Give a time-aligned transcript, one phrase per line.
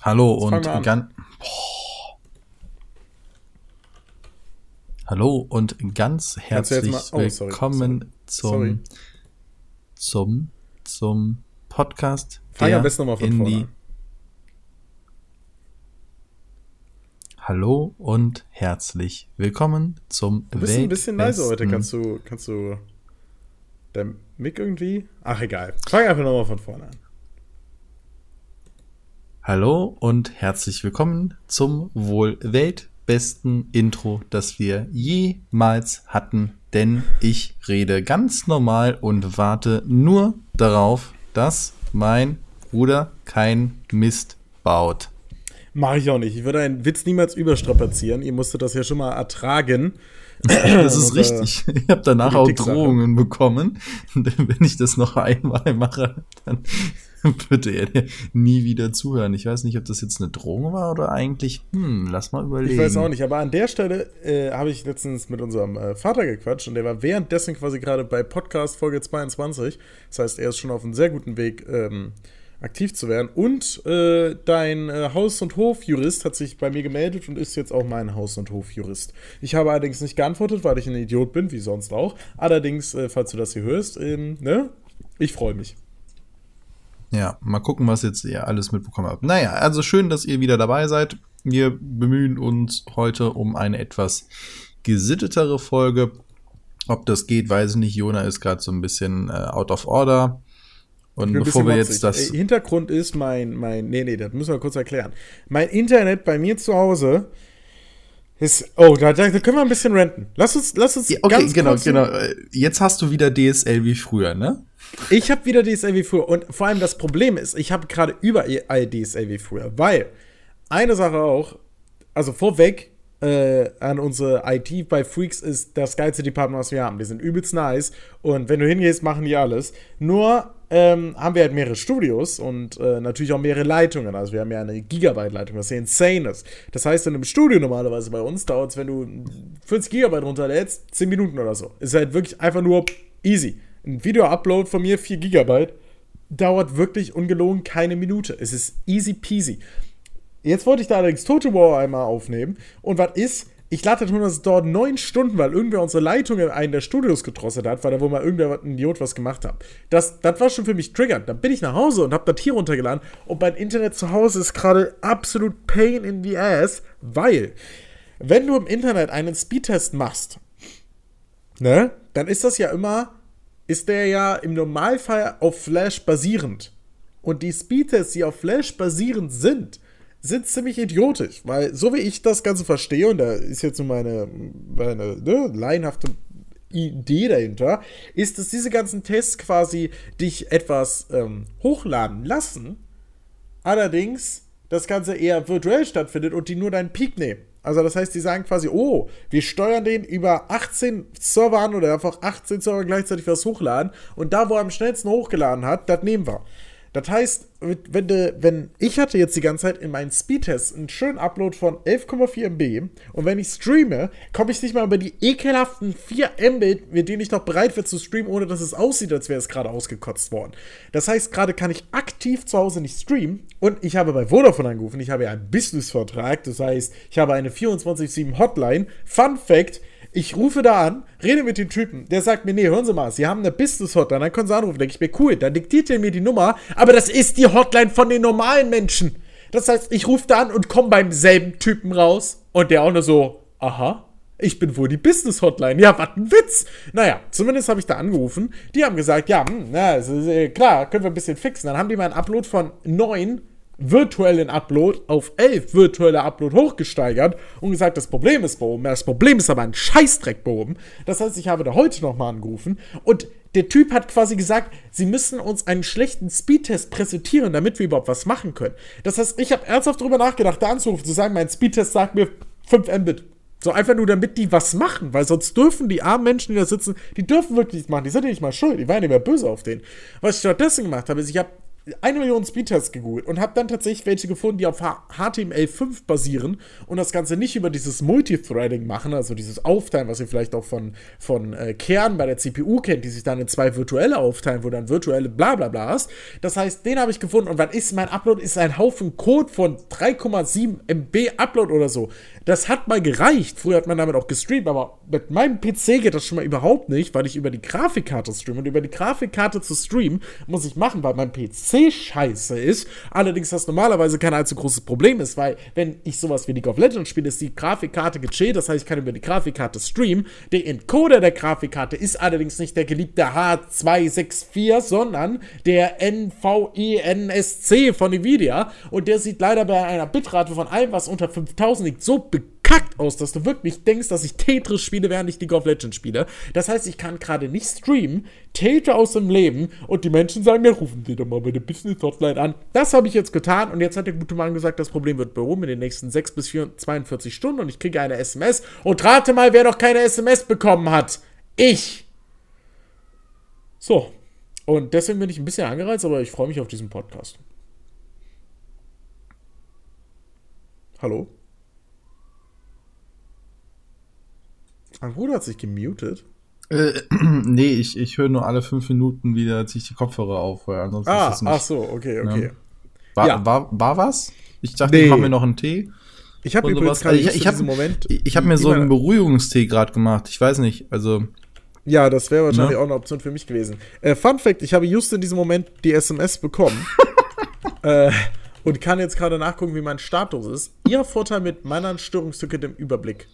[0.00, 1.06] Hallo und ganz.
[5.06, 8.78] Hallo und ganz herzlich oh, willkommen sorry.
[8.78, 8.82] zum
[9.96, 10.50] zum
[10.84, 11.38] zum
[11.68, 12.40] Podcast.
[12.52, 13.68] Fang am besten nochmal von vorne.
[17.38, 21.66] Hallo und herzlich willkommen zum Du bist ein bisschen leise heute.
[21.66, 22.78] Kannst du kannst du
[23.94, 25.08] dein Mic irgendwie?
[25.24, 25.74] Ach egal.
[25.88, 27.07] Fang einfach nochmal von vorne an.
[29.48, 38.02] Hallo und herzlich willkommen zum wohl weltbesten Intro, das wir jemals hatten, denn ich rede
[38.02, 42.36] ganz normal und warte nur darauf, dass mein
[42.70, 45.08] Bruder kein Mist baut.
[45.72, 46.36] Mache ich auch nicht.
[46.36, 48.20] Ich würde einen Witz niemals überstrapazieren.
[48.20, 49.94] Ihr musstet das ja schon mal ertragen.
[50.48, 51.64] Das ist richtig.
[51.66, 53.78] Ich habe danach auch Drohungen bekommen.
[54.14, 56.62] Wenn ich das noch einmal mache, dann
[57.48, 59.34] würde er nie wieder zuhören.
[59.34, 62.74] Ich weiß nicht, ob das jetzt eine Drohung war oder eigentlich, hm, lass mal überlegen.
[62.74, 65.94] Ich weiß auch nicht, aber an der Stelle äh, habe ich letztens mit unserem äh,
[65.94, 69.78] Vater gequatscht und der war währenddessen quasi gerade bei Podcast Folge 22.
[70.08, 72.12] Das heißt, er ist schon auf einem sehr guten Weg, ähm,
[72.60, 73.28] aktiv zu werden.
[73.34, 77.72] Und äh, dein äh, Haus- und Hofjurist hat sich bei mir gemeldet und ist jetzt
[77.72, 79.12] auch mein Haus- und Hofjurist.
[79.40, 82.16] Ich habe allerdings nicht geantwortet, weil ich ein Idiot bin, wie sonst auch.
[82.36, 84.70] Allerdings, äh, falls du das hier hörst, ähm, ne?
[85.18, 85.76] Ich freue mich.
[87.10, 89.22] Ja, mal gucken, was jetzt ihr alles mitbekommen habt.
[89.22, 91.16] Naja, also schön, dass ihr wieder dabei seid.
[91.42, 94.28] Wir bemühen uns heute um eine etwas
[94.82, 96.12] gesittetere Folge.
[96.86, 97.94] Ob das geht, weiß ich nicht.
[97.94, 100.42] Jona ist gerade so ein bisschen äh, out of order.
[101.18, 102.30] Und bevor wir jetzt das.
[102.30, 103.88] Ey, Hintergrund ist mein, mein.
[103.90, 105.12] Nee, nee, das müssen wir kurz erklären.
[105.48, 107.26] Mein Internet bei mir zu Hause
[108.38, 108.70] ist.
[108.76, 110.28] Oh, da, da können wir ein bisschen renten.
[110.36, 111.08] Lass uns, lass uns.
[111.08, 112.06] Ja, okay, genau, genau.
[112.52, 114.64] Jetzt hast du wieder DSL wie früher, ne?
[115.10, 116.28] Ich habe wieder DSL wie früher.
[116.28, 119.72] Und vor allem das Problem ist, ich habe gerade überall DSL wie früher.
[119.76, 120.06] Weil
[120.68, 121.58] eine Sache auch,
[122.14, 126.98] also vorweg äh, an unsere IT bei Freaks ist das geilste Department, was wir haben.
[126.98, 127.90] Die sind übelst nice.
[128.22, 129.72] Und wenn du hingehst, machen die alles.
[129.98, 134.14] Nur ähm, haben wir halt mehrere Studios und äh, natürlich auch mehrere Leitungen.
[134.14, 136.46] Also wir haben ja eine Gigabyte-Leitung, was ja insane ist.
[136.72, 139.24] Das heißt, in einem Studio normalerweise bei uns dauert es, wenn du
[139.66, 141.72] 40 Gigabyte runterlädst, 10 Minuten oder so.
[141.80, 142.84] Ist halt wirklich einfach nur
[143.22, 143.58] easy
[143.88, 145.68] ein Video-Upload von mir, 4 GB,
[146.30, 148.36] dauert wirklich ungelogen keine Minute.
[148.38, 149.58] Es ist easy peasy.
[150.42, 152.58] Jetzt wollte ich da allerdings Total War einmal aufnehmen.
[152.82, 153.50] Und was ist?
[153.70, 157.66] Ich lade es dauert neun Stunden, weil irgendwer unsere Leitung in einen der Studios gedrosselt
[157.66, 159.62] hat, weil da wo mal irgendwer ein Idiot was gemacht hat.
[159.90, 161.28] Das, das war schon für mich triggernd.
[161.28, 164.40] Dann bin ich nach Hause und habe das hier runtergeladen und mein Internet zu Hause
[164.40, 167.52] ist gerade absolut pain in the ass, weil
[168.18, 170.40] wenn du im Internet einen Speedtest machst,
[171.60, 173.12] ne, dann ist das ja immer
[173.68, 176.72] ist der ja im Normalfall auf Flash basierend.
[177.20, 179.78] Und die Speedtests, die auf Flash basierend sind,
[180.20, 183.88] sind ziemlich idiotisch, weil so wie ich das Ganze verstehe, und da ist jetzt nur
[183.88, 184.28] meine,
[184.74, 186.08] meine ne, laienhafte
[186.70, 187.82] Idee dahinter,
[188.14, 189.90] ist, dass diese ganzen Tests quasi
[190.20, 192.76] dich etwas ähm, hochladen lassen,
[193.62, 197.40] allerdings das Ganze eher virtuell stattfindet und die nur deinen Peak nehmen.
[197.62, 201.92] Also das heißt, die sagen quasi, oh, wir steuern den über 18 Server an oder
[201.92, 206.02] einfach 18 Server gleichzeitig was hochladen und da, wo er am schnellsten hochgeladen hat, das
[206.02, 206.44] nehmen wir.
[207.00, 210.88] Das heißt, wenn, de, wenn ich hatte jetzt die ganze Zeit in meinen Speedtests einen
[210.88, 215.14] schönen Upload von 11,4 MB und wenn ich streame, komme ich nicht mal über die
[215.20, 219.12] ekelhaften 4 MB, mit denen ich noch bereit bin zu streamen, ohne dass es aussieht,
[219.12, 220.52] als wäre es gerade ausgekotzt worden.
[220.92, 224.70] Das heißt, gerade kann ich aktiv zu Hause nicht streamen und ich habe bei Vodafone
[224.70, 228.86] angerufen, ich habe ja einen Businessvertrag, das heißt, ich habe eine 24-7 Hotline.
[229.04, 229.80] Fun Fact,
[230.18, 233.12] ich rufe da an, rede mit dem Typen, der sagt mir, nee, hören Sie mal,
[233.12, 234.78] Sie haben eine Business-Hotline, dann können Sie anrufen.
[234.78, 237.90] Denke ich mir, cool, dann diktiert er mir die Nummer, aber das ist die Hotline
[237.90, 239.14] von den normalen Menschen.
[239.52, 242.92] Das heißt, ich rufe da an und komme beim selben Typen raus und der auch
[242.92, 244.08] nur so, aha,
[244.38, 245.80] ich bin wohl die Business-Hotline.
[245.80, 246.66] Ja, was ein Witz.
[246.92, 248.52] Naja, zumindest habe ich da angerufen.
[248.74, 251.68] Die haben gesagt, ja, hm, na, äh, klar, können wir ein bisschen fixen.
[251.68, 253.40] Dann haben die meinen Upload von 9
[253.78, 258.84] virtuellen Upload auf 11 virtuelle Upload hochgesteigert und gesagt, das Problem ist behoben.
[258.84, 260.76] Das Problem ist aber ein Scheißdreck behoben.
[261.06, 265.06] Das heißt, ich habe da heute nochmal angerufen und der Typ hat quasi gesagt, sie
[265.06, 268.74] müssen uns einen schlechten Speedtest präsentieren, damit wir überhaupt was machen können.
[269.04, 272.28] Das heißt, ich habe ernsthaft darüber nachgedacht, da anzurufen, zu sagen, mein Speedtest sagt mir
[272.66, 273.24] 5 Mbit.
[273.60, 276.66] So einfach nur, damit die was machen, weil sonst dürfen die armen Menschen, die da
[276.66, 278.04] sitzen, die dürfen wirklich nichts machen.
[278.04, 279.82] Die sind ja nicht mal schuld, die waren ja nicht mehr böse auf den.
[280.20, 281.48] Was ich stattdessen gemacht habe, ist, ich habe
[282.00, 286.96] eine Million Speedtests gegoogelt und habe dann tatsächlich welche gefunden, die auf HTML5 basieren und
[286.96, 290.94] das Ganze nicht über dieses Multithreading machen, also dieses Aufteilen, was ihr vielleicht auch von,
[291.18, 294.70] von äh, Kern bei der CPU kennt, die sich dann in zwei virtuelle aufteilen, wo
[294.70, 296.10] dann virtuelle Blablabla bla bla hast.
[296.40, 298.42] Das heißt, den habe ich gefunden und wann ist mein Upload?
[298.42, 302.10] Ist ein Haufen Code von 3,7 MB Upload oder so.
[302.44, 303.58] Das hat mal gereicht.
[303.58, 306.88] Früher hat man damit auch gestreamt, aber mit meinem PC geht das schon mal überhaupt
[306.88, 310.76] nicht, weil ich über die Grafikkarte streame und über die Grafikkarte zu streamen muss ich
[310.76, 312.88] machen, weil mein PC scheiße ist.
[313.10, 316.78] Allerdings das normalerweise kein allzu großes Problem ist, weil wenn ich sowas wie League of
[316.78, 320.26] Legends spiele, ist die Grafikkarte gechillt, das heißt, ich kann über die Grafikkarte streamen.
[320.52, 328.72] Der Encoder der Grafikkarte ist allerdings nicht der geliebte H264, sondern der NVENSC von Nvidia
[328.90, 332.18] und der sieht leider bei einer Bitrate von allem, was unter 5000 liegt, so
[332.68, 335.96] bekackt aus, dass du wirklich denkst, dass ich Tetris spiele, während ich League of Legends
[335.96, 336.26] spiele.
[336.52, 340.62] Das heißt, ich kann gerade nicht streamen, täte aus dem Leben und die Menschen sagen
[340.62, 342.54] mir, rufen Sie doch mal bei der Business Hotline an.
[342.72, 345.34] Das habe ich jetzt getan und jetzt hat der gute Mann gesagt, das Problem wird
[345.34, 349.02] behoben in den nächsten 6 bis 4, 42 Stunden und ich kriege eine SMS und
[349.02, 351.20] rate mal, wer noch keine SMS bekommen hat.
[351.56, 352.06] Ich.
[353.78, 354.12] So.
[354.66, 357.38] Und deswegen bin ich ein bisschen angereizt, aber ich freue mich auf diesen Podcast.
[361.00, 361.28] Hallo?
[365.00, 366.24] Mein Bruder hat sich gemutet.
[366.70, 370.66] Äh, nee, ich, ich höre nur alle fünf Minuten wieder, ziehe ich die Kopfhörer auf.
[370.68, 372.44] Weil ansonsten ah, ist das nicht, ach so, okay, okay.
[372.44, 372.50] Ja.
[373.14, 373.46] War, Ja.
[373.46, 374.32] war, war was?
[374.60, 375.04] Ich dachte, Nee.
[375.04, 375.90] ich mache mir noch einen Tee.
[376.42, 378.06] Ich habe übrigens gerade Ich- just ich in hab- Moment.
[378.24, 380.28] Ich habe mir so einen Beruhigungstee gerade gemacht.
[380.28, 381.24] Ich weiß nicht, also
[381.84, 382.78] Ja, das wäre wahrscheinlich Ne?
[382.78, 383.76] auch eine Option für mich gewesen.
[384.02, 386.76] Äh, Fun Fact: Ich habe just in diesem Moment die SMS bekommen.
[387.82, 388.10] äh,
[388.64, 390.74] und kann jetzt gerade nachgucken, wie mein Status ist.
[390.88, 393.26] Ihr Vorteil mit meiner Störungsticket im Überblick.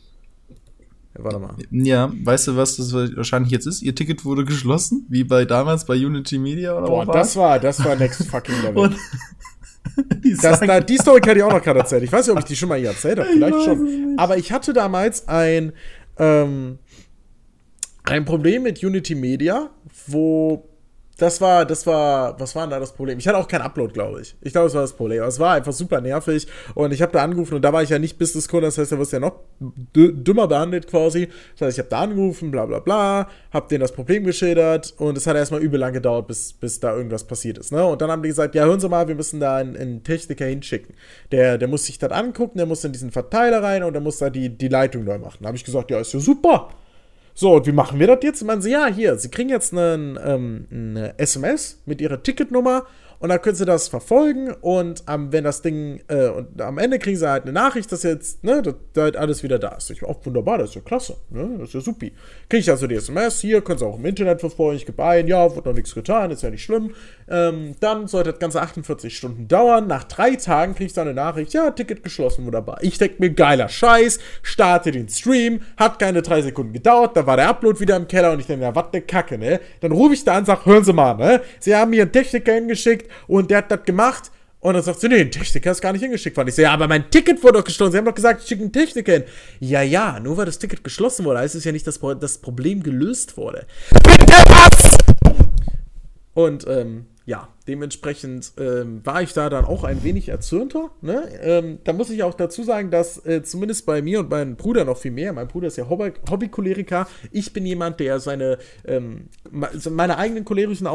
[1.16, 1.54] Ja, warte mal.
[1.70, 3.82] ja, weißt du, was das wahrscheinlich jetzt ist?
[3.82, 7.84] Ihr Ticket wurde geschlossen, wie bei damals bei Unity Media oder Boah, das war, das
[7.84, 8.76] war next fucking Level.
[8.78, 8.96] Und
[10.24, 12.02] die Das, da, die Story kann ich auch noch gerade erzählen.
[12.02, 13.28] Ich weiß nicht, ob ich die schon mal hier erzählt habe.
[13.32, 14.14] Vielleicht schon.
[14.16, 15.72] Aber ich hatte damals ein,
[16.18, 16.78] ähm,
[18.04, 19.70] ein Problem mit Unity Media,
[20.06, 20.68] wo
[21.16, 23.18] das war, das war, was war denn da das Problem?
[23.18, 24.34] Ich hatte auch keinen Upload, glaube ich.
[24.40, 25.20] Ich glaube, das war das Problem.
[25.20, 27.90] Aber es war einfach super nervig und ich habe da angerufen und da war ich
[27.90, 29.34] ja nicht Business-Kunde, das heißt, da wirst du ja noch
[29.94, 31.28] dü- dümmer behandelt quasi.
[31.56, 35.16] Das heißt, ich habe da angerufen, bla bla bla, habe denen das Problem geschildert und
[35.16, 37.70] es hat erstmal übel lang gedauert, bis, bis da irgendwas passiert ist.
[37.70, 37.84] Ne?
[37.84, 40.46] Und dann haben die gesagt, ja, hören Sie mal, wir müssen da einen, einen Techniker
[40.46, 40.94] hinschicken.
[41.30, 44.18] Der, der muss sich das angucken, der muss in diesen Verteiler rein und der muss
[44.18, 45.38] da die, die Leitung neu machen.
[45.42, 46.70] Da habe ich gesagt, ja, ist ja super.
[47.34, 48.44] So, und wie machen wir das jetzt?
[48.44, 52.84] Man sie, ja, hier, Sie kriegen jetzt einen, ähm, eine SMS mit Ihrer Ticketnummer
[53.18, 56.98] und dann können Sie das verfolgen und ähm, wenn das Ding, äh, und am Ende
[56.98, 59.90] kriegen Sie halt eine Nachricht, dass jetzt, ne, dass, halt alles wieder da ist.
[59.90, 62.12] Ich auch wunderbar, das ist ja klasse, ne, das ist ja supi.
[62.48, 65.26] Kriege ich also die SMS, hier, können Sie auch im Internet verfolgen, ich gebe ein,
[65.26, 66.94] ja, wird noch nichts getan, ist ja nicht schlimm.
[67.28, 69.86] Ähm, dann sollte das Ganze 48 Stunden dauern.
[69.86, 72.78] Nach drei Tagen kriege ich dann eine Nachricht, ja, Ticket geschlossen, wunderbar.
[72.82, 77.36] Ich denke mir, geiler Scheiß, starte den Stream, hat keine drei Sekunden gedauert, da war
[77.36, 79.60] der Upload wieder im Keller und ich denke, ja, was ne Kacke, ne?
[79.80, 81.40] Dann rufe ich da an sag, hören Sie mal, ne?
[81.60, 84.30] Sie haben mir einen Techniker hingeschickt und der hat das gemacht.
[84.60, 86.48] Und dann sagt sie, nee, ein Techniker ist gar nicht hingeschickt worden.
[86.48, 87.92] Ich so, ja, aber mein Ticket wurde doch geschlossen.
[87.92, 89.24] Sie haben doch gesagt, ich schicke einen Techniker hin.
[89.60, 92.82] Ja, ja, nur weil das Ticket geschlossen wurde, heißt es ja nicht, dass das Problem
[92.82, 93.66] gelöst wurde.
[93.90, 94.96] Bitte was?
[96.32, 100.90] Und ähm, ja, dementsprechend ähm, war ich da dann auch ein wenig erzürnter.
[101.00, 101.28] Ne?
[101.40, 104.84] Ähm, da muss ich auch dazu sagen, dass äh, zumindest bei mir und meinem Bruder
[104.84, 109.28] noch viel mehr, mein Bruder ist ja Hobby Hobbycholeriker, ich bin jemand, der seine, ähm,
[109.50, 110.86] me- meine eigenen cholerischen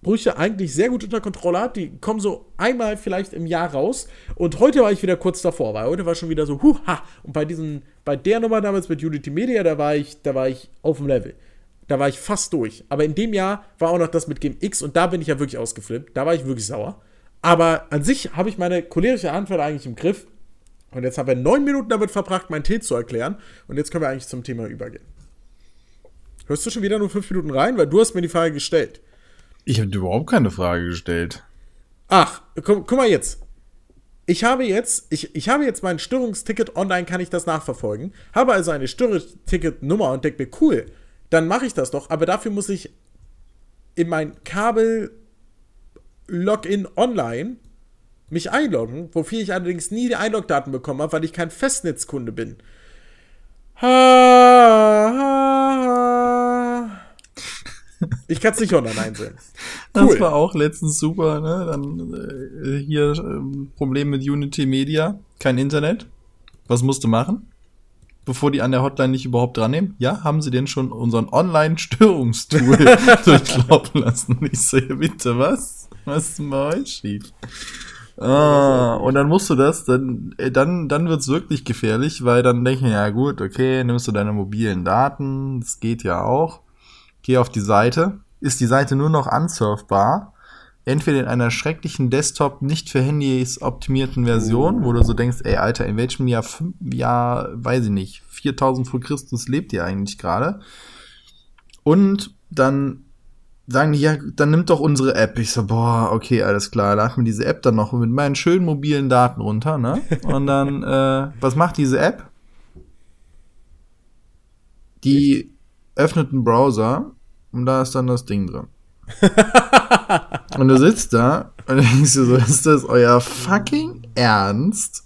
[0.00, 1.76] Ausbrüche eigentlich sehr gut unter Kontrolle hat.
[1.76, 4.08] Die kommen so einmal vielleicht im Jahr raus.
[4.34, 7.02] Und heute war ich wieder kurz davor, weil heute war schon wieder so, huha.
[7.22, 10.48] Und bei diesen, bei der Nummer damals mit Unity Media, da war ich, da war
[10.48, 11.34] ich auf dem Level.
[11.86, 12.82] Da war ich fast durch.
[12.88, 15.26] Aber in dem Jahr war auch noch das mit Game X und da bin ich
[15.26, 16.16] ja wirklich ausgeflippt.
[16.16, 17.02] Da war ich wirklich sauer.
[17.42, 20.26] Aber an sich habe ich meine cholerische Anfälle eigentlich im Griff.
[20.92, 23.36] Und jetzt haben wir neun Minuten damit verbracht, meinen Tee zu erklären.
[23.68, 25.04] Und jetzt können wir eigentlich zum Thema übergehen.
[26.46, 27.76] Hörst du schon wieder nur fünf Minuten rein?
[27.76, 29.00] Weil du hast mir die Frage gestellt.
[29.64, 31.42] Ich habe überhaupt keine Frage gestellt.
[32.08, 33.40] Ach, guck, guck mal jetzt.
[34.26, 38.14] Ich habe jetzt, ich, ich habe jetzt mein Störungsticket online, kann ich das nachverfolgen.
[38.32, 40.86] Habe also eine Störungsticket-Nummer und denke mir, cool,
[41.30, 42.10] dann mache ich das doch.
[42.10, 42.90] Aber dafür muss ich
[43.96, 47.56] in mein Kabel-Login online
[48.28, 52.56] mich einloggen, wofür ich allerdings nie die Einlogdaten bekommen habe, weil ich kein Festnetzkunde bin.
[53.82, 55.49] Ha, ha.
[58.28, 59.34] Ich kann es nicht online einsehen.
[59.92, 60.20] Das Cool.
[60.20, 61.66] war auch letztens super, ne?
[61.70, 62.14] Dann
[62.64, 66.06] äh, hier ähm, Problem mit Unity Media, kein Internet.
[66.68, 67.48] Was musst du machen?
[68.24, 69.96] Bevor die an der Hotline nicht überhaupt dran nehmen?
[69.98, 72.76] Ja, haben sie denn schon unseren Online-Störungstool
[73.24, 74.38] durchlaufen lassen?
[74.52, 75.88] Ich sehe, bitte, was?
[76.04, 77.32] Was ist bei euch schief?
[78.16, 82.64] Ah, und dann musst du das, dann, äh, dann, dann wird's wirklich gefährlich, weil dann
[82.64, 86.60] denke ich, ja gut, okay, nimmst du deine mobilen Daten, das geht ja auch.
[87.22, 90.34] Geh auf die Seite, ist die Seite nur noch unsurfbar,
[90.84, 95.56] entweder in einer schrecklichen Desktop nicht für Handys optimierten Version, wo du so denkst, ey
[95.56, 96.44] Alter, in welchem Jahr,
[96.80, 100.60] Jahr, weiß ich nicht, 4000 vor Christus lebt ihr eigentlich gerade?
[101.82, 103.04] Und dann
[103.70, 105.38] sagen die, ja, dann nimmt doch unsere App.
[105.38, 108.64] Ich so, boah, okay, alles klar, lad mir diese App dann noch mit meinen schönen
[108.64, 110.00] mobilen Daten runter, ne?
[110.24, 112.28] Und dann, äh, was macht diese App?
[115.04, 115.49] Die?
[116.00, 117.12] Öffnet einen Browser
[117.52, 118.66] und da ist dann das Ding drin.
[120.58, 125.04] und du sitzt da und denkst du so, ist das euer fucking Ernst?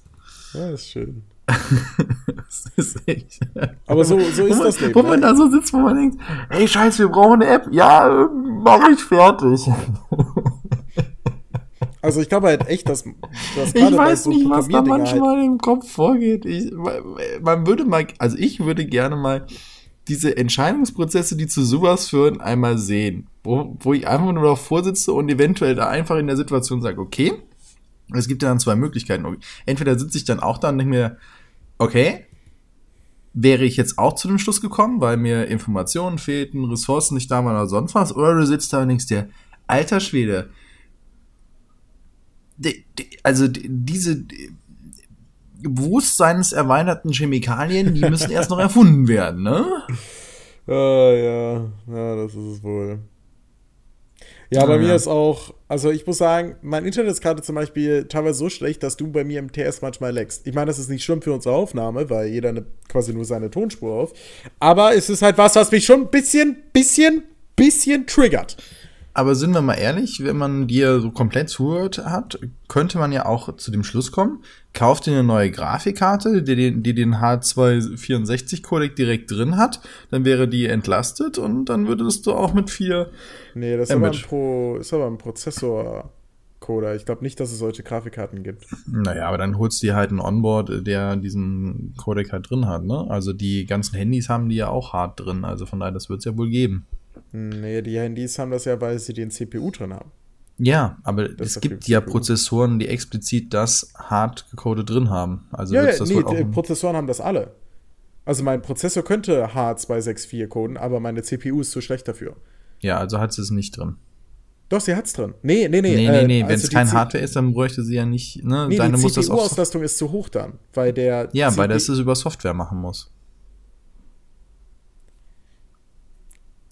[0.53, 1.23] Ja, ist schön.
[1.47, 3.41] das ist echt.
[3.87, 4.95] Aber so, so ist man, das Leben.
[4.95, 5.27] Wo man ne?
[5.27, 7.69] da so sitzt, wo man denkt, ey Scheiß, wir brauchen eine App.
[7.71, 8.29] Ja,
[8.63, 9.67] mach ich fertig.
[12.01, 13.03] Also ich glaube halt echt, dass,
[13.57, 16.45] dass Ich weiß so nicht, was da manchmal halt im Kopf vorgeht.
[16.45, 16.71] Ich,
[17.41, 19.47] man würde mal, also ich würde gerne mal
[20.09, 23.29] diese Entscheidungsprozesse, die zu sowas führen, einmal sehen.
[23.43, 27.01] Wo, wo ich einfach nur noch vorsitze und eventuell da einfach in der Situation sage,
[27.01, 27.33] okay,
[28.13, 29.25] es gibt ja dann zwei Möglichkeiten.
[29.67, 31.19] Entweder sitze ich dann auch da und denke mir,
[31.79, 32.27] okay,
[33.33, 37.45] wäre ich jetzt auch zu dem Schluss gekommen, weil mir Informationen fehlten, Ressourcen nicht da
[37.45, 39.29] waren oder sonst was, oder du sitzt da und denkst dir,
[39.67, 40.51] alter Schwede,
[42.57, 44.25] die, die, also die, diese
[45.68, 49.64] bewusstseinserweiterten Chemikalien, die müssen erst noch erfunden werden, ne?
[50.66, 51.52] Ah, ja,
[51.94, 52.99] ja, das ist es wohl.
[54.50, 54.78] Ja, bei ja.
[54.78, 58.49] mir ist auch, also ich muss sagen, mein Internet ist gerade zum Beispiel teilweise so
[58.49, 60.47] schlecht, dass du bei mir im TS manchmal leckst.
[60.47, 63.50] Ich meine, das ist nicht schlimm für unsere Aufnahme, weil jeder eine, quasi nur seine
[63.50, 64.12] Tonspur auf.
[64.61, 67.25] Aber es ist halt was, was mich schon ein bisschen, bisschen,
[67.56, 68.56] bisschen triggert.
[69.16, 73.26] Aber sind wir mal ehrlich, wenn man dir so komplett zuhört hat, könnte man ja
[73.26, 74.42] auch zu dem Schluss kommen,
[74.73, 79.80] kauft dir eine neue Grafikkarte, die den, die den H264-Codec direkt drin hat,
[80.11, 83.11] dann wäre die entlastet und dann würdest du auch mit vier.
[83.54, 86.11] Nee, das ist aber, ein Pro, ist aber ein Prozessor.
[86.64, 86.97] Coder.
[86.97, 88.64] Ich glaube nicht, dass es solche Grafikkarten gibt.
[88.87, 92.85] Naja, aber dann holst du dir halt einen Onboard, der diesen Codec halt drin hat,
[92.85, 93.04] ne?
[93.11, 96.21] Also die ganzen Handys haben die ja auch hart drin, also von daher, das wird
[96.21, 96.87] es ja wohl geben.
[97.37, 100.12] Nee, die Handys haben das ja, weil sie den CPU drin haben.
[100.57, 105.49] Ja, aber das es gibt ja Prozessoren, die explizit das Hardcode drin haben.
[105.50, 107.53] Also ja, ja das nee, die Prozessoren haben das alle.
[108.25, 112.37] Also mein Prozessor könnte H264 coden, aber meine CPU ist zu schlecht dafür.
[112.79, 113.97] Ja, also hat sie es nicht drin.
[114.69, 115.35] Doch, sie hat's drin.
[115.43, 115.97] Nee, nee, nee.
[115.97, 116.41] Nee, nee, nee.
[116.43, 118.45] Äh, Wenn es kein Hardware ist, dann bräuchte sie ja nicht.
[118.45, 118.69] Ne?
[118.69, 121.31] Nee, Deine die CPU-Auslastung ist zu hoch dann, weil der.
[121.33, 123.11] Ja, CPU weil das es über Software machen muss.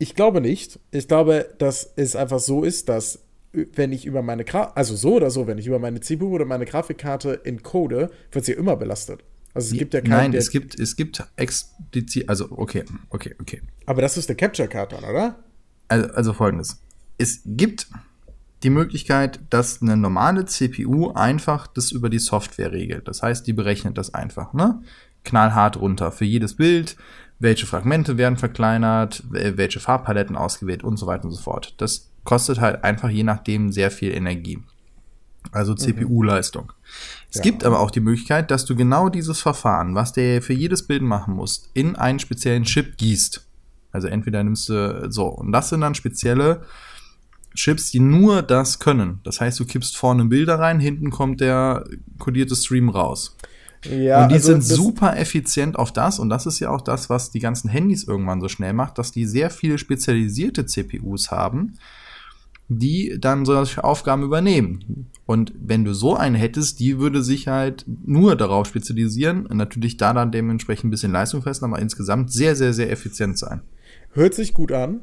[0.02, 0.80] Ich glaube nicht.
[0.90, 3.21] Ich glaube, dass es einfach so ist, dass
[3.52, 6.44] wenn ich über meine Gra also so oder so, wenn ich über meine CPU oder
[6.44, 9.23] meine Grafikkarte encode, wird sie immer belastet.
[9.54, 10.11] Also es gibt ja keinen.
[10.11, 13.62] Nein, es gibt, es gibt explizit, also okay, okay, okay.
[13.87, 15.37] Aber das ist eine Capture-Card dann, oder?
[15.87, 16.82] Also, also folgendes.
[17.18, 17.87] Es gibt
[18.64, 23.06] die Möglichkeit, dass eine normale CPU einfach das über die Software regelt.
[23.06, 24.82] Das heißt, die berechnet das einfach, ne?
[25.23, 26.11] Knallhart runter.
[26.11, 26.97] Für jedes Bild,
[27.42, 31.75] welche Fragmente werden verkleinert, welche Farbpaletten ausgewählt und so weiter und so fort.
[31.78, 34.62] Das kostet halt einfach je nachdem sehr viel Energie.
[35.50, 36.72] Also CPU-Leistung.
[37.30, 37.42] Es ja.
[37.42, 41.02] gibt aber auch die Möglichkeit, dass du genau dieses Verfahren, was der für jedes Bild
[41.02, 43.44] machen muss, in einen speziellen Chip gießt.
[43.90, 46.62] Also entweder nimmst du so, und das sind dann spezielle
[47.54, 49.18] Chips, die nur das können.
[49.25, 51.84] Das heißt, du kippst vorne Bilder rein, hinten kommt der
[52.18, 53.37] kodierte Stream raus.
[53.85, 57.11] Ja, und die also sind super effizient auf das und das ist ja auch das,
[57.11, 61.75] was die ganzen Handys irgendwann so schnell macht, dass die sehr viele spezialisierte CPUs haben,
[62.69, 65.11] die dann solche Aufgaben übernehmen.
[65.27, 70.12] Und wenn du so einen hättest, die würde sich halt nur darauf spezialisieren, natürlich da
[70.12, 73.62] dann dementsprechend ein bisschen Leistung fest, aber insgesamt sehr, sehr, sehr effizient sein.
[74.12, 75.01] Hört sich gut an.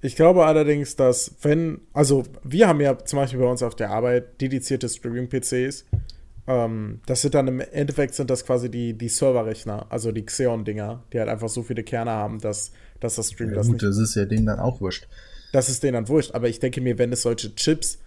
[0.00, 3.90] Ich glaube allerdings, dass wenn, also wir haben ja zum Beispiel bei uns auf der
[3.90, 5.84] Arbeit dedizierte Streaming-PCs,
[6.46, 11.04] ähm, das sind dann im Endeffekt sind das quasi die, die Serverrechner, also die Xeon-Dinger,
[11.12, 13.84] die halt einfach so viele Kerne haben, dass, dass das Stream ja, das gut, nicht.
[13.84, 15.08] Das ist ja denen dann auch wurscht.
[15.52, 17.98] Das ist denen dann wurscht, aber ich denke mir, wenn es solche Chips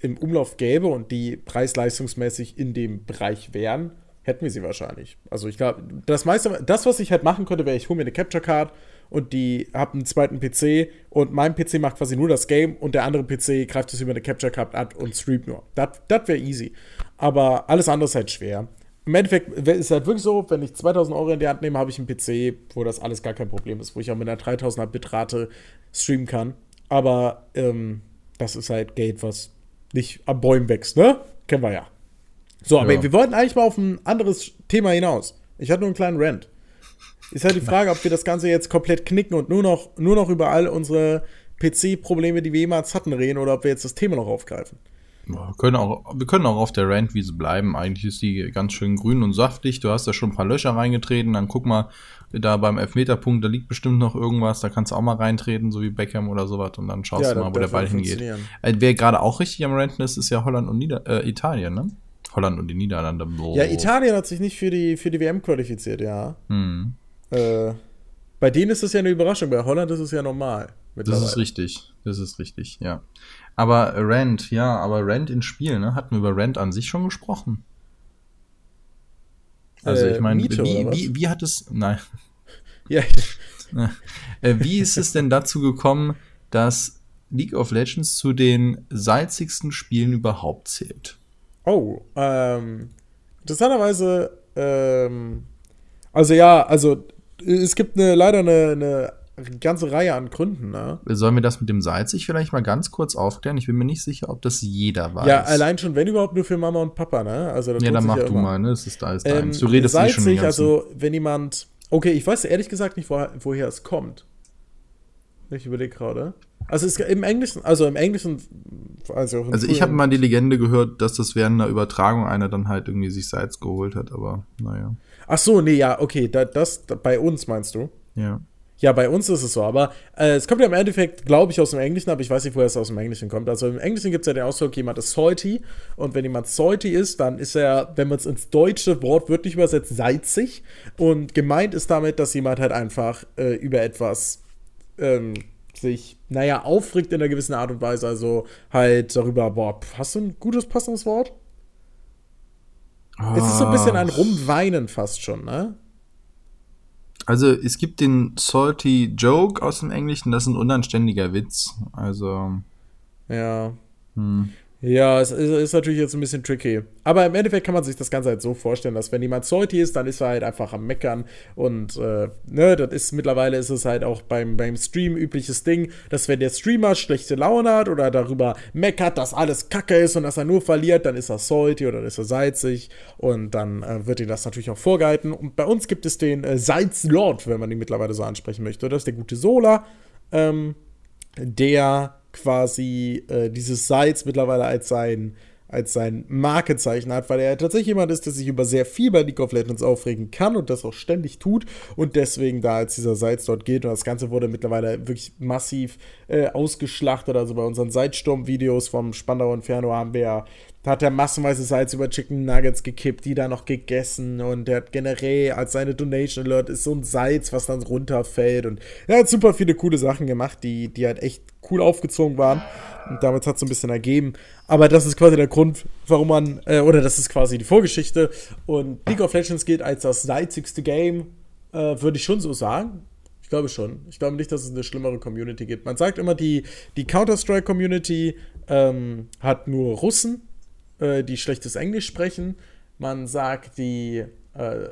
[0.00, 5.16] im Umlauf gäbe und die preis-leistungsmäßig in dem Bereich wären, hätten wir sie wahrscheinlich.
[5.30, 8.02] Also ich glaube, das meiste, das, was ich halt machen könnte, wäre, ich hole mir
[8.02, 8.72] eine Capture Card
[9.14, 12.94] und die habe einen zweiten PC und mein PC macht quasi nur das Game und
[12.96, 15.62] der andere PC greift es über eine Capture Card ab und streamt nur.
[15.74, 16.72] Das wäre easy.
[17.16, 18.66] Aber alles andere ist halt schwer.
[19.06, 21.78] Im Endeffekt ist es halt wirklich so, wenn ich 2000 Euro in die Hand nehme,
[21.78, 24.28] habe ich einen PC, wo das alles gar kein Problem ist, wo ich auch mit
[24.28, 25.48] einer 3000er Bitrate
[25.92, 26.54] streamen kann.
[26.88, 28.00] Aber ähm,
[28.38, 29.52] das ist halt Geld, was
[29.92, 31.20] nicht am Bäumen wächst, ne?
[31.46, 31.86] Kennen wir ja.
[32.64, 33.02] So, aber Ja.
[33.02, 35.38] wir wollten eigentlich mal auf ein anderes Thema hinaus.
[35.58, 36.48] Ich hatte nur einen kleinen Rant.
[37.32, 40.14] Ist halt die Frage, ob wir das Ganze jetzt komplett knicken und nur noch, nur
[40.14, 41.24] noch über all unsere
[41.60, 44.78] PC-Probleme, die wir jemals hatten, reden oder ob wir jetzt das Thema noch aufgreifen.
[45.26, 47.76] Wir können, auch, wir können auch auf der Randwiese bleiben.
[47.76, 49.80] Eigentlich ist die ganz schön grün und saftig.
[49.80, 51.32] Du hast da schon ein paar Löcher reingetreten.
[51.32, 51.88] Dann guck mal,
[52.32, 54.60] da beim Elfmeterpunkt, da liegt bestimmt noch irgendwas.
[54.60, 56.72] Da kannst du auch mal reintreten, so wie Beckham oder sowas.
[56.76, 58.20] Und dann schaust Ja, du mal, wo der Ball hingeht.
[58.20, 61.74] Äh, wer gerade auch richtig am Ranten ist, ist ja Holland und Nieder äh, Italien,
[61.74, 61.90] ne?
[62.34, 63.24] Holland und die Niederlande.
[63.26, 63.56] Boah.
[63.56, 66.36] Ja, Italien hat sich nicht für die, für die WM qualifiziert, ja.
[66.48, 66.94] Hm.
[67.34, 67.74] Äh,
[68.40, 70.72] bei denen ist es ja eine Überraschung, bei Holland ist es ja normal.
[70.96, 71.92] Das ist richtig.
[72.04, 73.02] Das ist richtig, ja.
[73.56, 75.94] Aber Rand, ja, aber Rand in Spiel, ne?
[75.94, 77.64] Hatten wir über Rand an sich schon gesprochen?
[79.82, 81.66] Also Äh, ich meine, Miete, wie, wie, wie hat es.
[81.70, 81.98] Nein.
[82.86, 83.02] Ja,
[84.42, 86.16] Äh, wie ist es denn dazu gekommen,
[86.50, 87.00] dass
[87.30, 91.16] League of Legends zu den salzigsten Spielen überhaupt zählt?
[91.64, 92.90] Oh, ähm,
[93.40, 95.44] interessanterweise, ähm,
[96.12, 97.06] also ja, also
[97.46, 100.98] es gibt eine, leider eine, eine ganze Reihe an Gründen, ne?
[101.06, 103.56] Sollen wir das mit dem salzig vielleicht mal ganz kurz aufklären?
[103.56, 105.26] Ich bin mir nicht sicher, ob das jeder weiß.
[105.26, 107.50] Ja, allein schon, wenn überhaupt nur für Mama und Papa, ne?
[107.52, 108.42] Also Ja, dann mach ja du immer.
[108.42, 108.70] mal, ne?
[108.70, 109.58] Es ist alles Ähm, deins.
[109.58, 110.62] du redest nicht schon den salzig, ganzen.
[110.64, 114.24] also wenn jemand, okay, ich weiß ehrlich gesagt nicht, woher, woher es kommt.
[115.54, 116.34] Ich überlege gerade.
[116.66, 118.40] Also es, im Englischen, also im Englischen,
[119.14, 122.48] also, im Also ich habe mal die Legende gehört, dass das während einer Übertragung einer
[122.48, 124.94] dann halt irgendwie sich Salz geholt hat, aber naja.
[125.26, 127.90] Ach so, nee, ja, okay, da, das da, bei uns meinst du?
[128.14, 128.40] Ja.
[128.78, 131.60] Ja, bei uns ist es so, aber äh, es kommt ja im Endeffekt, glaube ich,
[131.60, 133.48] aus dem Englischen, aber ich weiß nicht, woher es aus dem Englischen kommt.
[133.48, 135.62] Also im Englischen gibt es ja den Ausdruck, jemand ist salty
[135.96, 139.54] und wenn jemand salty ist, dann ist er, wenn man es ins deutsche Wort wörtlich
[139.54, 140.64] übersetzt, salzig
[140.98, 144.43] und gemeint ist damit, dass jemand halt einfach äh, über etwas
[144.98, 145.34] ähm,
[145.74, 150.20] sich, naja, aufregt in einer gewissen Art und Weise, also halt darüber, boah, hast du
[150.20, 151.32] ein gutes, passendes Wort?
[153.36, 155.76] Es ist so ein bisschen ein Rumweinen fast schon, ne?
[157.26, 161.74] Also es gibt den salty Joke aus dem Englischen, das ist ein unanständiger Witz.
[161.92, 162.60] Also,
[163.28, 163.72] Ja.
[164.14, 164.50] hm.
[164.84, 166.82] Ja, es ist, ist natürlich jetzt ein bisschen tricky.
[167.04, 169.80] Aber im Endeffekt kann man sich das Ganze halt so vorstellen, dass wenn jemand salty
[169.80, 171.24] ist, dann ist er halt einfach am Meckern.
[171.54, 175.90] Und äh, ne, das ist mittlerweile ist es halt auch beim, beim Stream übliches Ding,
[176.10, 180.24] dass wenn der Streamer schlechte Laune hat oder darüber meckert, dass alles Kacke ist und
[180.24, 182.90] dass er nur verliert, dann ist er salty oder dann ist er salzig.
[183.16, 185.32] Und dann äh, wird ihm das natürlich auch vorgehalten.
[185.32, 188.90] Und bei uns gibt es den äh, Salzlord, wenn man ihn mittlerweile so ansprechen möchte.
[188.90, 189.86] Das ist der gute Sola.
[190.30, 190.74] Ähm,
[191.38, 195.34] der quasi äh, dieses Salz mittlerweile als sein,
[195.68, 199.22] als sein Markezeichen hat, weil er tatsächlich jemand ist, der sich über sehr viel bei
[199.22, 203.16] League of Legends aufregen kann und das auch ständig tut und deswegen da als dieser
[203.16, 203.84] Salz dort geht.
[203.84, 205.98] Und das Ganze wurde mittlerweile wirklich massiv
[206.28, 210.44] äh, ausgeschlachtet, also bei unseren Salzsturm-Videos vom Spandau Inferno haben wir ja
[210.86, 214.40] hat er massenweise Salz über Chicken Nuggets gekippt, die dann noch gegessen.
[214.40, 218.66] Und er hat generell als seine Donation Alert ist so ein Salz, was dann runterfällt.
[218.66, 222.62] Und er hat super viele coole Sachen gemacht, die, die halt echt cool aufgezogen waren.
[223.08, 224.34] Und damit hat es so ein bisschen ergeben.
[224.66, 228.30] Aber das ist quasi der Grund, warum man, äh, oder das ist quasi die Vorgeschichte
[228.66, 231.26] und League of Legends gilt als das salzigste Game,
[231.72, 233.02] äh, würde ich schon so sagen.
[233.42, 234.00] Ich glaube schon.
[234.08, 235.84] Ich glaube nicht, dass es eine schlimmere Community gibt.
[235.84, 236.64] Man sagt immer, die,
[236.96, 238.36] die Counter-Strike-Community
[238.68, 240.48] ähm, hat nur Russen,
[240.98, 242.56] äh, die schlechtes Englisch sprechen.
[242.98, 244.24] Man sagt, die,
[244.54, 244.88] äh,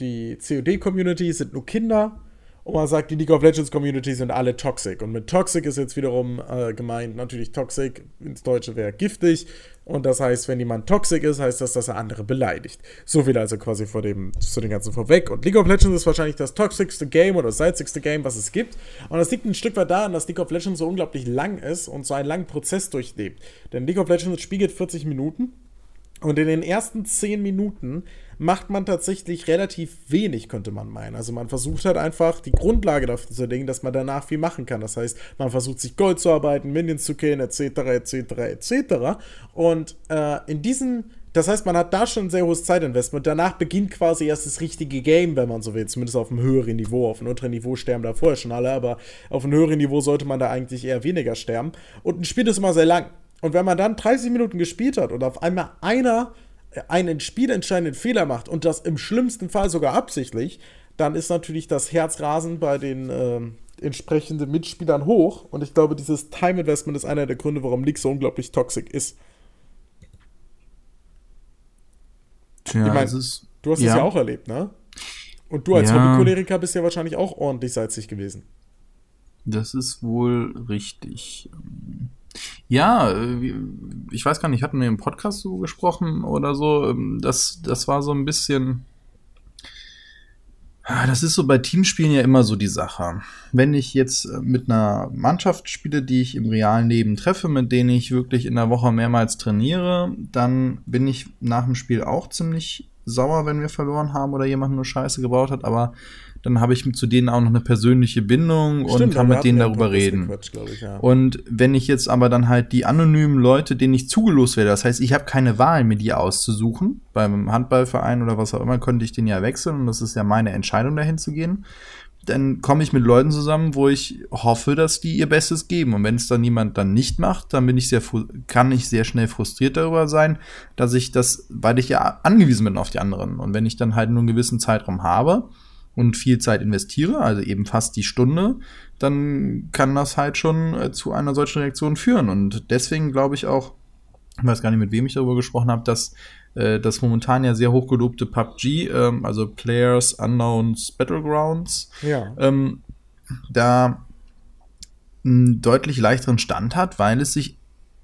[0.00, 2.20] die COD-Community sind nur Kinder.
[2.64, 5.02] Und man sagt, die League of Legends Community sind alle toxic.
[5.02, 9.46] Und mit toxic ist jetzt wiederum äh, gemeint, natürlich toxic, ins Deutsche wäre giftig.
[9.84, 12.80] Und das heißt, wenn jemand toxic ist, heißt das, dass er andere beleidigt.
[13.04, 15.30] So viel also quasi vor dem, zu den ganzen vorweg.
[15.30, 18.50] Und League of Legends ist wahrscheinlich das toxicste Game oder das salzigste Game, was es
[18.50, 18.78] gibt.
[19.10, 21.86] Und das liegt ein Stück weit daran, dass League of Legends so unglaublich lang ist
[21.86, 23.42] und so einen langen Prozess durchlebt.
[23.74, 25.52] Denn League of Legends spiegelt 40 Minuten.
[26.22, 28.04] Und in den ersten 10 Minuten
[28.38, 31.16] macht man tatsächlich relativ wenig, könnte man meinen.
[31.16, 34.66] Also man versucht halt einfach die Grundlage dafür zu legen, dass man danach viel machen
[34.66, 34.80] kann.
[34.80, 38.94] Das heißt, man versucht sich Gold zu arbeiten, Minions zu killen, etc., etc., etc.
[39.52, 43.26] Und äh, in diesen, das heißt, man hat da schon ein sehr hohes Zeitinvestment.
[43.26, 46.76] Danach beginnt quasi erst das richtige Game, wenn man so will, zumindest auf einem höheren
[46.76, 47.10] Niveau.
[47.10, 48.98] Auf einem unteren Niveau sterben da vorher schon alle, aber
[49.30, 51.72] auf einem höheren Niveau sollte man da eigentlich eher weniger sterben.
[52.02, 53.06] Und ein Spiel ist immer sehr lang.
[53.40, 56.32] Und wenn man dann 30 Minuten gespielt hat und auf einmal einer
[56.88, 60.60] einen spielentscheidenden Fehler macht und das im schlimmsten Fall sogar absichtlich,
[60.96, 65.44] dann ist natürlich das Herzrasen bei den ähm, entsprechenden Mitspielern hoch.
[65.50, 68.86] Und ich glaube, dieses Time Investment ist einer der Gründe, warum League so unglaublich toxisch
[68.90, 69.16] ist.
[72.64, 73.96] Tja, Ich mein, ist, Du hast es Ja.
[73.98, 74.70] ja auch erlebt, ne?
[75.48, 75.96] Und du als Ja.
[75.96, 78.44] Hobbycholeriker bist ja wahrscheinlich auch ordentlich salzig gewesen.
[79.46, 81.50] das ist wohl richtig.
[82.68, 83.54] Ja, äh,
[84.10, 86.88] ich weiß gar nicht, hatten wir im Podcast so gesprochen oder so.
[86.88, 88.84] Ähm, das, das war so ein bisschen.
[90.86, 93.22] Ah, das ist so bei Teamspielen ja immer so die Sache.
[93.52, 97.72] Wenn ich jetzt äh, mit einer Mannschaft spiele, die ich im realen Leben treffe, mit
[97.72, 102.28] denen ich wirklich in der Woche mehrmals trainiere, dann bin ich nach dem Spiel auch
[102.28, 105.64] ziemlich sauer, wenn wir verloren haben oder jemand nur Scheiße gebaut hat.
[105.64, 105.94] Aber
[106.44, 109.58] dann habe ich zu denen auch noch eine persönliche Bindung Stimmt, und kann mit denen
[109.60, 110.30] darüber reden.
[110.68, 110.98] Ich, ja.
[110.98, 114.84] Und wenn ich jetzt aber dann halt die anonymen Leute, denen ich zugelost werde, das
[114.84, 117.00] heißt, ich habe keine Wahl, mir die auszusuchen.
[117.14, 120.22] Beim Handballverein oder was auch immer könnte ich den ja wechseln und das ist ja
[120.22, 121.64] meine Entscheidung, dahin zu gehen.
[122.26, 125.94] Dann komme ich mit Leuten zusammen, wo ich hoffe, dass die ihr Bestes geben.
[125.94, 128.02] Und wenn es dann niemand dann nicht macht, dann bin ich sehr,
[128.46, 130.38] kann ich sehr schnell frustriert darüber sein,
[130.76, 133.40] dass ich das, weil ich ja angewiesen bin auf die anderen.
[133.40, 135.48] Und wenn ich dann halt nur einen gewissen Zeitraum habe,
[135.96, 138.56] und viel Zeit investiere, also eben fast die Stunde,
[138.98, 142.28] dann kann das halt schon äh, zu einer solchen Reaktion führen.
[142.28, 143.74] Und deswegen glaube ich auch,
[144.38, 146.14] ich weiß gar nicht, mit wem ich darüber gesprochen habe, dass
[146.54, 152.34] äh, das momentan ja sehr hochgelobte PUBG, ähm, also Players Unknowns Battlegrounds, ja.
[152.38, 152.82] ähm,
[153.50, 154.04] da
[155.24, 157.56] einen deutlich leichteren Stand hat, weil es sich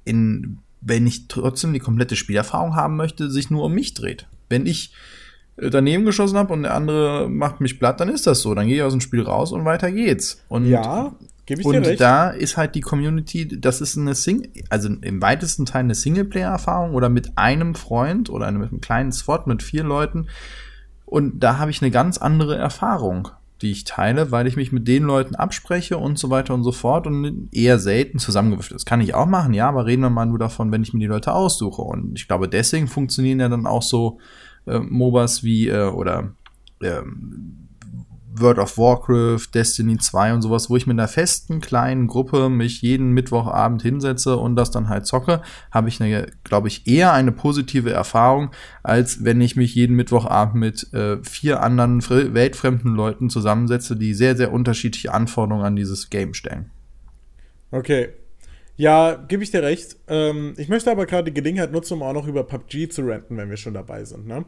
[0.04, 4.26] in, wenn ich trotzdem die komplette Spielerfahrung haben möchte, sich nur um mich dreht.
[4.48, 4.94] Wenn ich
[5.68, 8.54] daneben geschossen habe und der andere macht mich platt, dann ist das so.
[8.54, 10.42] Dann gehe ich aus dem Spiel raus und weiter geht's.
[10.48, 11.12] Und, ja,
[11.46, 12.00] gebe ich und dir recht.
[12.00, 16.94] da ist halt die Community, das ist eine Sing also im weitesten Teil eine Singleplayer-Erfahrung
[16.94, 20.28] oder mit einem Freund oder mit einem kleinen Spot mit vier Leuten.
[21.04, 23.28] Und da habe ich eine ganz andere Erfahrung,
[23.62, 26.72] die ich teile, weil ich mich mit den Leuten abspreche und so weiter und so
[26.72, 28.76] fort und eher selten zusammengewürfelt.
[28.76, 31.00] Das kann ich auch machen, ja, aber reden wir mal nur davon, wenn ich mir
[31.00, 31.82] die Leute aussuche.
[31.82, 34.18] Und ich glaube, deswegen funktionieren ja dann auch so
[34.70, 36.32] äh, MOBAs wie äh, oder
[36.80, 37.02] äh,
[38.32, 42.80] World of Warcraft, Destiny 2 und sowas, wo ich mit einer festen kleinen Gruppe mich
[42.82, 46.00] jeden Mittwochabend hinsetze und das dann halt zocke, habe ich,
[46.44, 48.50] glaube ich, eher eine positive Erfahrung,
[48.82, 54.36] als wenn ich mich jeden Mittwochabend mit äh, vier anderen weltfremden Leuten zusammensetze, die sehr,
[54.36, 56.70] sehr unterschiedliche Anforderungen an dieses Game stellen.
[57.72, 58.10] Okay.
[58.80, 59.96] Ja, gebe ich dir recht.
[60.08, 63.36] Ähm, ich möchte aber gerade die Gelegenheit nutzen, um auch noch über PUBG zu renten,
[63.36, 64.26] wenn wir schon dabei sind.
[64.26, 64.46] Ne?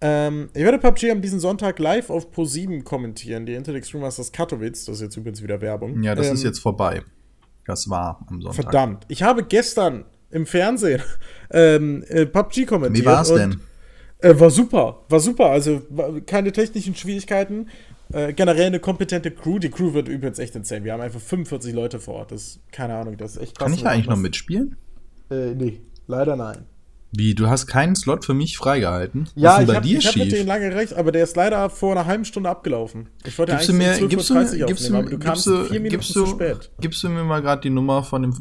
[0.00, 3.46] Ähm, ich werde PUBG am diesen Sonntag live auf Pro7 kommentieren.
[3.46, 4.84] Die Internet Extreme Masters Katowice.
[4.84, 6.00] Das ist jetzt übrigens wieder Werbung.
[6.04, 7.02] Ja, das ähm, ist jetzt vorbei.
[7.66, 8.62] Das war am Sonntag.
[8.62, 9.06] Verdammt.
[9.08, 11.02] Ich habe gestern im Fernsehen
[11.50, 13.04] ähm, äh, PUBG kommentiert.
[13.04, 13.60] Wie war es denn?
[14.18, 15.00] Äh, war super.
[15.08, 15.46] War super.
[15.46, 17.66] Also war keine technischen Schwierigkeiten.
[18.12, 19.58] Äh, generell eine kompetente Crew.
[19.58, 20.84] Die Crew wird übrigens echt insane.
[20.84, 22.32] Wir haben einfach 45 Leute vor Ort.
[22.32, 23.66] Das ist, keine Ahnung, das ist echt krass.
[23.66, 24.76] Kann ich eigentlich noch mitspielen?
[25.30, 26.66] Äh, nee, leider nein.
[27.16, 29.28] Wie, du hast keinen Slot für mich freigehalten?
[29.36, 32.24] Ja, ich habe hab mit dem lange recht, aber der ist leider vor einer halben
[32.24, 33.08] Stunde abgelaufen.
[33.24, 36.02] Ich wollte gibst eigentlich du mir, gibst du, gibst du, aber du kamst vier Minuten
[36.02, 36.70] du, zu spät.
[36.80, 38.32] Gibst du mir mal gerade die Nummer von dem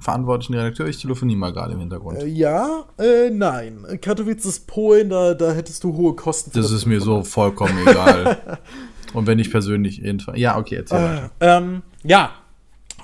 [0.00, 0.86] verantwortlichen Redakteur?
[0.86, 2.22] Ich telefoniere mal gerade im Hintergrund.
[2.22, 3.84] Äh, ja, äh, nein.
[4.00, 6.52] Katowice ist Polen, da, da hättest du hohe Kosten.
[6.54, 8.38] Das, das ist mir so vollkommen egal.
[9.12, 10.38] Und wenn ich persönlich jedenfalls.
[10.38, 11.46] Ja, okay, erzähl äh.
[11.46, 12.32] Ähm, ja,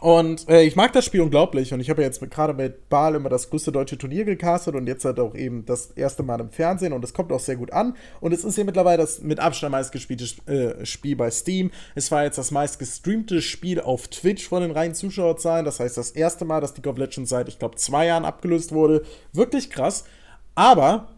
[0.01, 3.16] und äh, ich mag das Spiel unglaublich und ich habe ja jetzt gerade mit Baal
[3.16, 6.51] immer das größte deutsche Turnier gecastet und jetzt halt auch eben das erste Mal im
[6.51, 7.97] Fernsehen und es kommt auch sehr gut an.
[8.21, 11.73] Und es ist hier mittlerweile das mit Abstand meistgespielte äh, Spiel bei Steam.
[11.97, 15.64] Es war jetzt das meistgestreamte Spiel auf Twitch von den reinen Zuschauerzahlen.
[15.64, 18.71] Das heißt, das erste Mal, dass League of Legends seit, ich glaube, zwei Jahren abgelöst
[18.71, 19.03] wurde.
[19.33, 20.05] Wirklich krass.
[20.55, 21.09] Aber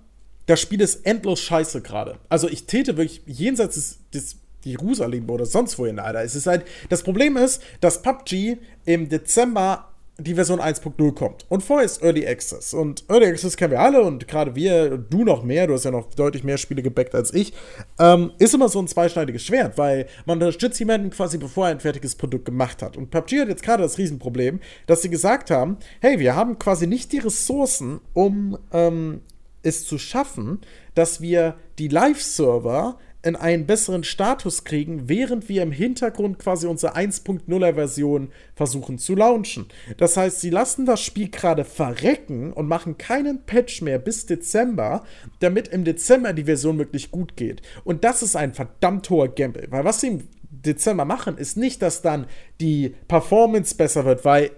[0.47, 2.17] das Spiel ist endlos scheiße gerade.
[2.31, 6.23] Also ich täte wirklich jenseits des, des Jerusalem oder sonst wohin, Alter.
[6.23, 9.91] Es ist halt, das Problem ist, dass PUBG im Dezember
[10.23, 11.47] die Version 1.0 kommt.
[11.49, 12.75] Und vorher ist Early Access.
[12.75, 15.91] Und Early Access kennen wir alle und gerade wir, du noch mehr, du hast ja
[15.91, 17.53] noch deutlich mehr Spiele gebackt als ich,
[17.99, 21.81] ähm, ist immer so ein zweischneidiges Schwert, weil man unterstützt jemanden quasi, bevor er ein
[21.81, 22.97] fertiges Produkt gemacht hat.
[22.97, 26.87] Und PUBG hat jetzt gerade das Riesenproblem, dass sie gesagt haben, hey, wir haben quasi
[26.87, 29.23] nicht die Ressourcen, um ähm,
[29.63, 30.61] es zu schaffen,
[30.95, 36.97] dass wir die Live-Server in einen besseren Status kriegen, während wir im Hintergrund quasi unsere
[36.97, 39.67] 1.0er Version versuchen zu launchen.
[39.99, 45.05] Das heißt, sie lassen das Spiel gerade verrecken und machen keinen Patch mehr bis Dezember,
[45.41, 47.61] damit im Dezember die Version wirklich gut geht.
[47.85, 51.83] Und das ist ein verdammt hoher Gamble, weil was sie im Dezember machen, ist nicht,
[51.83, 52.27] dass dann
[52.61, 54.51] die Performance besser wird, weil äh,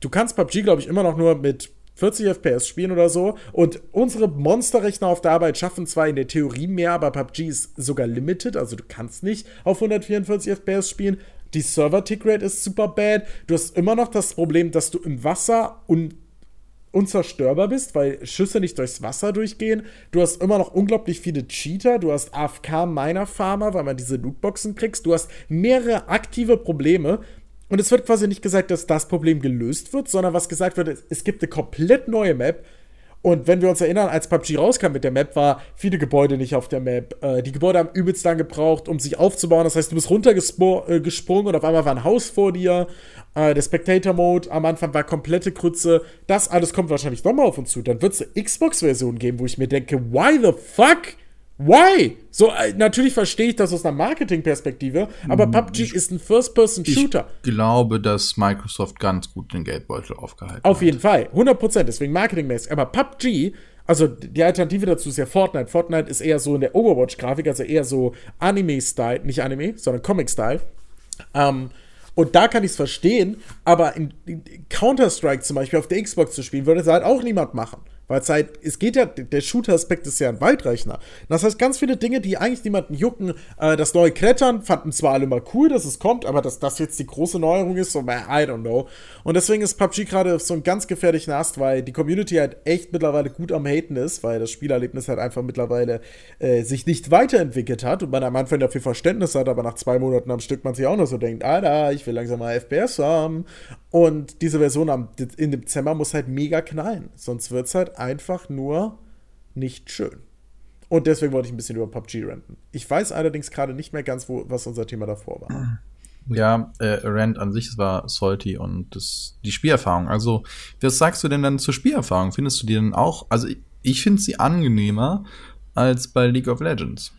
[0.00, 3.36] du kannst PUBG, glaube ich, immer noch nur mit 40 FPS spielen oder so.
[3.52, 7.72] Und unsere Monsterrechner auf der Arbeit schaffen zwar in der Theorie mehr, aber PUBG ist
[7.76, 11.18] sogar limited, also du kannst nicht auf 144 FPS spielen.
[11.54, 13.26] Die Server-Tick-Rate ist super bad.
[13.46, 16.14] Du hast immer noch das Problem, dass du im Wasser un
[16.94, 19.82] unzerstörbar bist, weil Schüsse nicht durchs Wasser durchgehen.
[20.12, 21.98] Du hast immer noch unglaublich viele Cheater.
[21.98, 25.04] Du hast AFK-Miner-Farmer, weil man diese Lootboxen kriegst.
[25.04, 27.18] Du hast mehrere aktive Probleme
[27.74, 30.96] Und es wird quasi nicht gesagt, dass das Problem gelöst wird, sondern was gesagt wird,
[31.08, 32.64] es gibt eine komplett neue Map.
[33.20, 36.54] Und wenn wir uns erinnern, als PUBG rauskam mit der Map, war viele Gebäude nicht
[36.54, 37.16] auf der Map.
[37.20, 39.64] Äh, die Gebäude haben übelst lang gebraucht, um sich aufzubauen.
[39.64, 42.86] Das heißt, du bist runtergesprungen äh, und auf einmal war ein Haus vor dir.
[43.34, 46.02] Äh, der Spectator-Mode am Anfang war komplette Krütze.
[46.28, 47.82] Das alles kommt wahrscheinlich nochmal auf uns zu.
[47.82, 51.16] Dann wird es eine Xbox-Version geben, wo ich mir denke, why the fuck?
[51.56, 52.16] Why?
[52.30, 57.28] So, äh, natürlich verstehe ich das aus einer Marketingperspektive, aber PUBG ist ein First-Person-Shooter.
[57.44, 62.72] Ich glaube, dass Microsoft ganz gut den Geldbeutel aufgehalten Auf jeden Fall, 100%, deswegen marketingmäßig.
[62.72, 63.52] Aber PUBG,
[63.86, 65.68] also die Alternative dazu ist ja Fortnite.
[65.68, 70.60] Fortnite ist eher so in der Overwatch-Grafik, also eher so Anime-Style, nicht Anime, sondern Comic-Style.
[71.34, 71.70] Ähm,
[72.16, 76.34] und da kann ich es verstehen, aber in, in Counter-Strike zum Beispiel auf der Xbox
[76.34, 77.80] zu spielen, würde es halt auch niemand machen.
[78.06, 80.98] Weil es halt, es geht ja, der Shooter-Aspekt ist ja ein weitreichender.
[81.28, 85.14] Das heißt, ganz viele Dinge, die eigentlich niemanden jucken, äh, das neue Klettern fanden zwar
[85.14, 88.00] alle mal cool, dass es kommt, aber dass das jetzt die große Neuerung ist, so,
[88.00, 88.88] I don't know.
[89.22, 92.92] Und deswegen ist PUBG gerade so ein ganz gefährlichen Ast, weil die Community halt echt
[92.92, 96.00] mittlerweile gut am Haten ist, weil das Spielerlebnis halt einfach mittlerweile
[96.38, 99.98] äh, sich nicht weiterentwickelt hat und man am Anfang dafür Verständnis hat, aber nach zwei
[99.98, 102.98] Monaten am Stück man sich auch noch so denkt, Alter, ich will langsam mal FPS
[102.98, 103.46] haben.
[103.94, 108.48] Und diese Version am, in Dezember muss halt mega knallen, sonst wird es halt einfach
[108.48, 108.98] nur
[109.54, 110.16] nicht schön.
[110.88, 112.56] Und deswegen wollte ich ein bisschen über PUBG renten.
[112.72, 115.78] Ich weiß allerdings gerade nicht mehr ganz, wo, was unser Thema davor war.
[116.26, 120.08] Ja, äh, Rant an sich war salty und das, die Spielerfahrung.
[120.08, 120.42] Also,
[120.80, 122.32] was sagst du denn dann zur Spielerfahrung?
[122.32, 125.22] Findest du die denn auch, also ich, ich finde sie angenehmer
[125.76, 127.12] als bei League of Legends.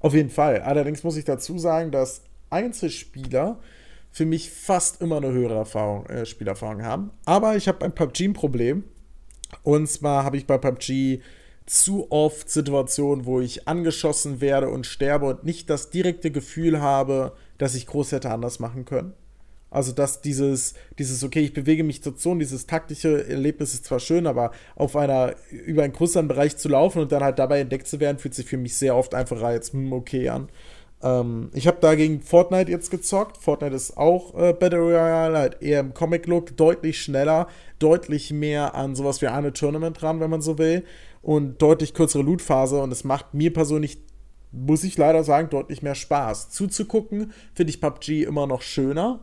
[0.00, 0.60] Auf jeden Fall.
[0.60, 3.58] Allerdings muss ich dazu sagen, dass Einzelspieler
[4.10, 7.10] für mich fast immer eine höhere Erfahrung, äh, Spielerfahrung haben.
[7.24, 7.94] Aber ich habe ein
[8.32, 8.84] Problem.
[9.62, 11.20] Und zwar habe ich bei PUBG
[11.66, 17.32] zu oft Situationen, wo ich angeschossen werde und sterbe und nicht das direkte Gefühl habe,
[17.58, 19.12] dass ich groß hätte anders machen können.
[19.70, 24.00] Also, dass dieses, dieses, okay, ich bewege mich zur Zone, dieses taktische Erlebnis ist zwar
[24.00, 27.86] schön, aber auf einer, über einen größeren Bereich zu laufen und dann halt dabei entdeckt
[27.86, 30.48] zu werden, fühlt sich für mich sehr oft einfach als, hm, okay an.
[31.02, 33.38] Ähm, ich habe dagegen Fortnite jetzt gezockt.
[33.38, 38.94] Fortnite ist auch äh, Battle Royale, halt eher im Comic-Look, deutlich schneller, deutlich mehr an
[38.94, 40.84] sowas wie eine Tournament dran, wenn man so will.
[41.22, 42.80] Und deutlich kürzere Loot-Phase.
[42.80, 43.98] Und es macht mir persönlich,
[44.52, 46.50] muss ich leider sagen, deutlich mehr Spaß.
[46.50, 49.20] Zuzugucken finde ich PUBG immer noch schöner,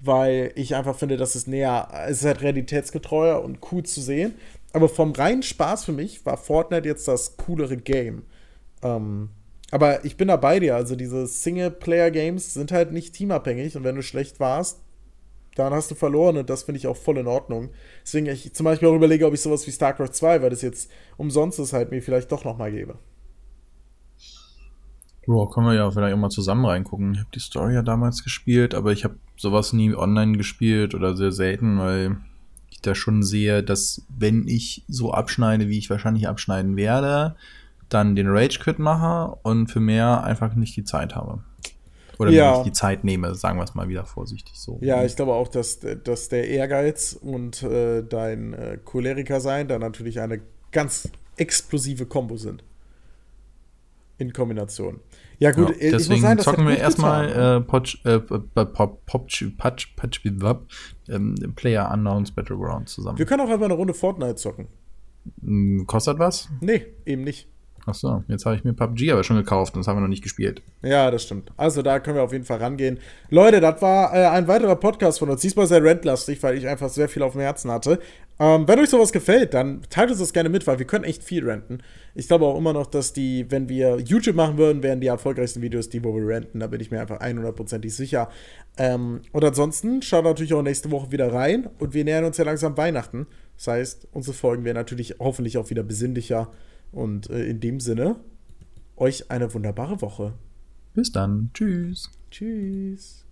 [0.00, 4.34] weil ich einfach finde, dass es näher, es ist halt realitätsgetreuer und cool zu sehen.
[4.72, 8.24] Aber vom reinen Spaß für mich war Fortnite jetzt das coolere Game.
[8.82, 9.30] Ähm,
[9.70, 10.76] aber ich bin da bei dir.
[10.76, 14.80] Also diese Single-Player-Games sind halt nicht teamabhängig und wenn du schlecht warst,
[15.56, 17.70] dann hast du verloren und das finde ich auch voll in Ordnung.
[18.02, 20.90] Deswegen ich zum Beispiel auch überlege, ob ich sowas wie StarCraft 2, weil das jetzt
[21.16, 22.98] umsonst ist, halt mir vielleicht doch nochmal gebe.
[25.26, 27.14] Boah, können wir ja vielleicht auch mal zusammen reingucken.
[27.14, 31.16] Ich habe die Story ja damals gespielt, aber ich habe sowas nie online gespielt oder
[31.16, 32.18] sehr selten, weil
[32.70, 37.34] ich da schon sehe, dass wenn ich so abschneide, wie ich wahrscheinlich abschneiden werde,
[37.88, 41.42] dann den Rage Quit mache und für mehr einfach nicht die Zeit habe.
[42.18, 42.50] Oder ja.
[42.50, 44.78] mir nicht die Zeit nehme, sagen wir es mal wieder vorsichtig so.
[44.80, 49.78] Ja, ich glaube auch, dass, dass der Ehrgeiz und äh, dein äh, Choleriker sein da
[49.78, 50.40] natürlich eine
[50.72, 52.64] ganz explosive Kombo sind.
[54.18, 55.00] In Kombination.
[55.38, 61.90] Ja, gut, ja, deswegen sagen, zocken wir erstmal äh, Potch, äh, Patch, Patch, ähm, Player
[61.92, 63.18] Unknowns Battleground zusammen.
[63.18, 64.68] Wir können auch einfach eine Runde Fortnite zocken.
[65.42, 66.48] Hm, kostet was?
[66.62, 67.48] Nee, eben nicht.
[67.88, 70.08] Ach so, jetzt habe ich mir PUBG aber schon gekauft und das haben wir noch
[70.08, 70.60] nicht gespielt.
[70.82, 71.52] Ja, das stimmt.
[71.56, 72.98] Also da können wir auf jeden Fall rangehen.
[73.30, 75.40] Leute, das war äh, ein weiterer Podcast von uns.
[75.40, 78.00] Diesmal sehr rentlastig, weil ich einfach sehr viel auf dem Herzen hatte.
[78.40, 81.22] Ähm, wenn euch sowas gefällt, dann teilt uns das gerne mit, weil wir können echt
[81.22, 81.78] viel renten.
[82.16, 85.62] Ich glaube auch immer noch, dass die, wenn wir YouTube machen würden, wären die erfolgreichsten
[85.62, 86.58] Videos die, wo wir renten.
[86.58, 88.28] Da bin ich mir einfach 100%ig sicher.
[88.78, 92.44] Ähm, und ansonsten schaut natürlich auch nächste Woche wieder rein und wir nähern uns ja
[92.44, 93.28] langsam Weihnachten.
[93.56, 96.50] Das heißt, unsere Folgen werden natürlich hoffentlich auch wieder besinnlicher.
[96.92, 98.16] Und äh, in dem Sinne,
[98.96, 100.34] euch eine wunderbare Woche.
[100.94, 101.50] Bis dann.
[101.52, 102.10] Tschüss.
[102.30, 103.25] Tschüss.